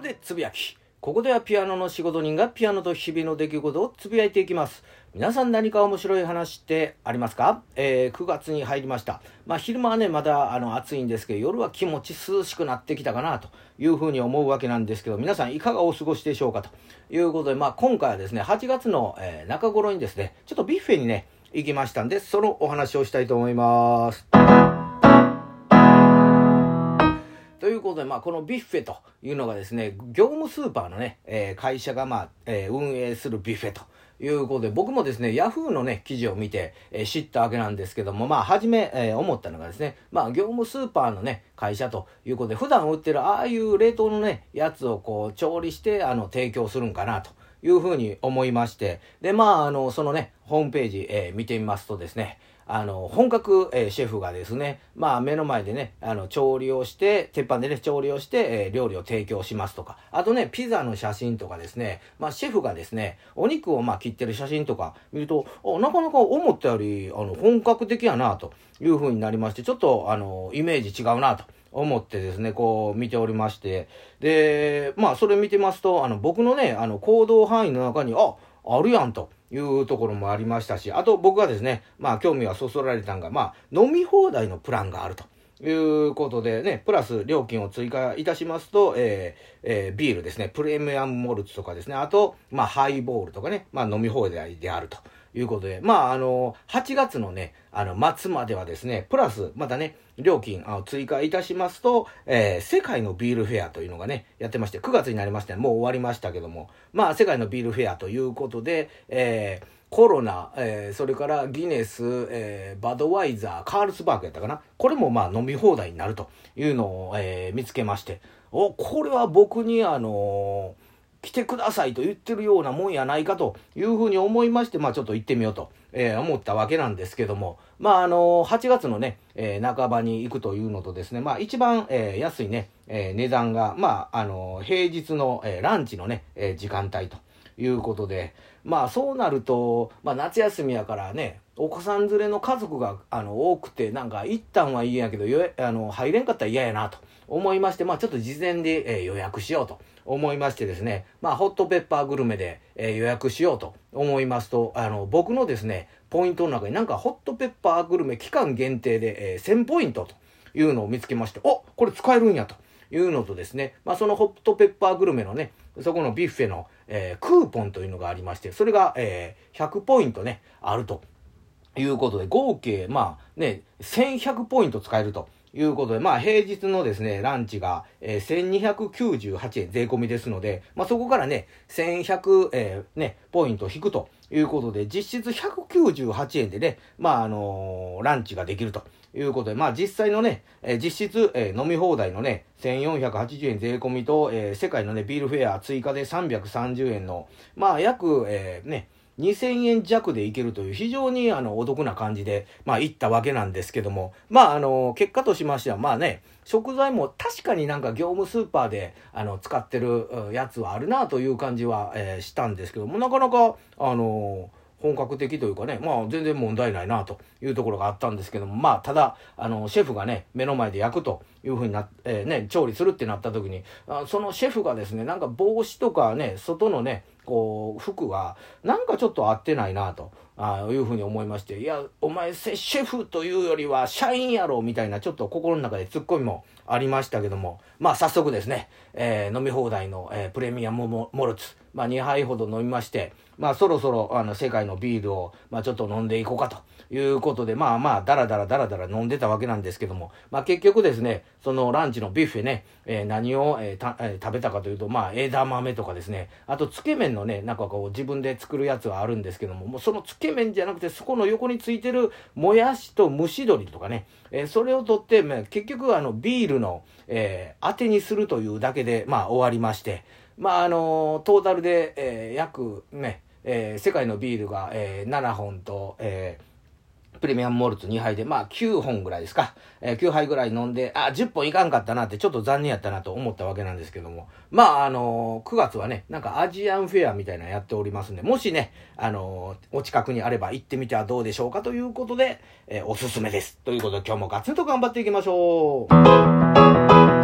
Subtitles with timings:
[0.00, 0.76] でつぶやき。
[1.00, 4.84] ここではピアノの仕事人がピアノと日々の出来事をつぶやいていきます。
[5.14, 9.22] 皆さん何か面白い話ってありますか、えー、9月に入りました。
[9.46, 16.68] まあ昼間はね、まだあの暑いんですけど、夜は気持ち涼しくなってきたかなというふうに思うわけなんですけど、皆さんいかがお過ごしでしょうかと
[17.08, 24.59] いうことで、まあ今回はですね、8月の、えー、中頃にですね、ちょっとビュッフェにね、行きましたんで、そのお話をしたいと思います。
[27.70, 33.82] いうことで、まあ、このビッフェというのがですね、業務スーパーのね、えー、会社が、まあ、えー、運営するビュッフェと
[34.20, 47.30] いうことで、僕もですね、ヤフーのね、記事を見て、えー、知ったわけなんですけども、まあ、はじめ、えー、思ったのがですね、まあ、業務スーパーのね、会社ということで、普段売ってるああいう冷凍のね、やつをこう、調理して、あの、提供するんかなと。
[47.62, 52.38] いうふうに思いまして、で、まあ、あの、そのね、ホームページ、えー、見てみますとですね、
[52.72, 71.44] あの、本格、えー、シェフがですね、まあ目の前でね、あの、調理をして、鉄板でね、調理をして、えー、料理を提供しますとか、あとね、ピザの写真とかですね、まあシェフがですね、お肉をまあ切ってる写真とか見ると、あなかなか思ったより、あの、本格的やな、という風になりまして、ちょっと、あの、イメージ違うな、と。
[71.72, 78.34] 思ってですね、こう見ておりまして、で、まあそれ見てますと、あの僕のね、あの行動範囲の中に、あ、
[78.64, 79.30] あるやんと。
[79.50, 85.24] いうところもありましたし、あと僕はですね、まあ興味はそそられたんが、まあ飲み放題のプランがあると。
[85.62, 94.96] いうことでね、プラス料金を追加いたしますと、えーえー、ビールですね、プレミアムモルツとかですね、あと、まあハイボールとかね、まあ飲み放題であると。
[95.34, 114.62] いうことで、まあ、あの、8月のね、あの、末まではですね、プラス、またね、料金を追加いたしますと、えー、世界のビールフェアというのがね、やってまして、9月になりまして、もう終わりましたけども、まあ、世界のビールフェアということで、えー、コロナ、えー、それからギネス、えー、バドワイザー、カールスバーグやったかな。
[114.76, 118.20] これもまあ飲み放題になるというのを、えー、見つけまして、
[118.52, 120.89] お、これは僕にあのー
[121.22, 137.18] 来てくださいと言ってるようなもんやないかというふうに思いまして、まあちょっと行ってみようと、えー、思ったわけなんですけども、まああのー、8月のね、えー、半ばに行くというのとですね、まあ一番、えー、安いね、え、値段が、まああのー、平日の、え、ランチのね、え、時間帯と
[137.60, 138.34] いうことで、
[138.64, 145.24] まあそうなると、まあ夏休みやからね、お子さん連れの家族があの多くて、なんか一旦はいいんやけど、
[145.58, 149.78] あの入れんかったら嫌やなと思いまして、まあちょっと事前で、えー、予約しようと。
[150.10, 162.56] 思いましてですね、まあ、ホットペッパーグルメで、えー、予約しようと思いますと、あの、僕のですね、ポイントの中になんかホットペッパーグルメ期間限定で、えー、1000ポイントというのを見つけまして、おこれ使えるんやと
[162.90, 171.02] いうのとですね、まあ、そのホットペッパーグルメのね、そこのビュッフェの、えー、クーポンというのがありまして、それが、えー、100ポイントね、あると
[171.76, 175.28] いうことで、合計、まあね、1100ポイント使えると。
[175.52, 188.84] いうことで、まあ平日のですね、ランチが、えー、1298円税込みですので、まあそこからね、1100、えー、ね、ポイント引くということで、実質198円でね、まああのー、ランチができると
[189.14, 198.88] いうことで、まあ実際のね、え、実質、え、飲み放題のね、1480円税込みと、え、世界のね、ビールフェア追加で330円の、まあ約、え、ね、
[199.20, 214.50] 2000円弱でいけるという非常にあのお得な感じで、まあ行ったわけなんですけども、まああの、結果としましては、まあね、食材も確かになんか業務スーパーであの使ってるやつはあるなという感じは、えー、したんですけども、なかなか、あの
[214.80, 230.10] 本格的というかね、まあ全然問題ないなというところがあったんですけども、まあただ、あの、シェフがね、目の前で焼くというふうにな、えー、ね、調理するってなった時に、あそのシェフがですね、なんか帽子とかね、外のね、こう、服が、なんかちょっと合ってないなと。
[230.42, 246.58] あいうふうに思いまして、いや、お前、シェフというよりは社員やろみたいなちょっと心の中でツッコミもありましたけども、まあ早速ですね、えー、飲み放題の、えー、プレミアムモルツ、まあ2杯ほど飲みまして、まあそろそろあの世界のビールを、まあちょっと飲んでいこうかと
[246.94, 270.04] いうことで、まあまあダラダラダラダラ飲んでたわけなんですけども、まあ結局ですね、そのランチのビュッフェね、えー、何を、えーえー、食べたかというと、まあ枝豆とかですね、あとつけ麺のね、なんかこう自分で作るやつはあるんですけども、もうそのつけ麺じゃなくてそこの横についてるもやしと蒸し鶏とかね、えー、それを取って、まあ、結局あのビールの、えー、当てにするというだけで、まあ終わりまして、
[270.38, 276.49] まああのトータルで、えー、約ね、え、世界のビールが、え、7本と、えー
[277.20, 279.54] プレミアムモルツ2杯で、まあ9本ぐらいですか。
[279.80, 284.28] えー、9杯ぐらい飲んで、あ、10本いかんかったなってちょっと残念やったなと思ったわけなんですけども。
[284.50, 293.58] まああのー、9月はね、なんかアジアンフェアみたいなのやっておりますんで、もしね、あのー、お近くにあれば行ってみてはどうでしょうかということで、えー、おすすめです。
[293.64, 297.19] ということで今日もガツンと頑張っていきましょう。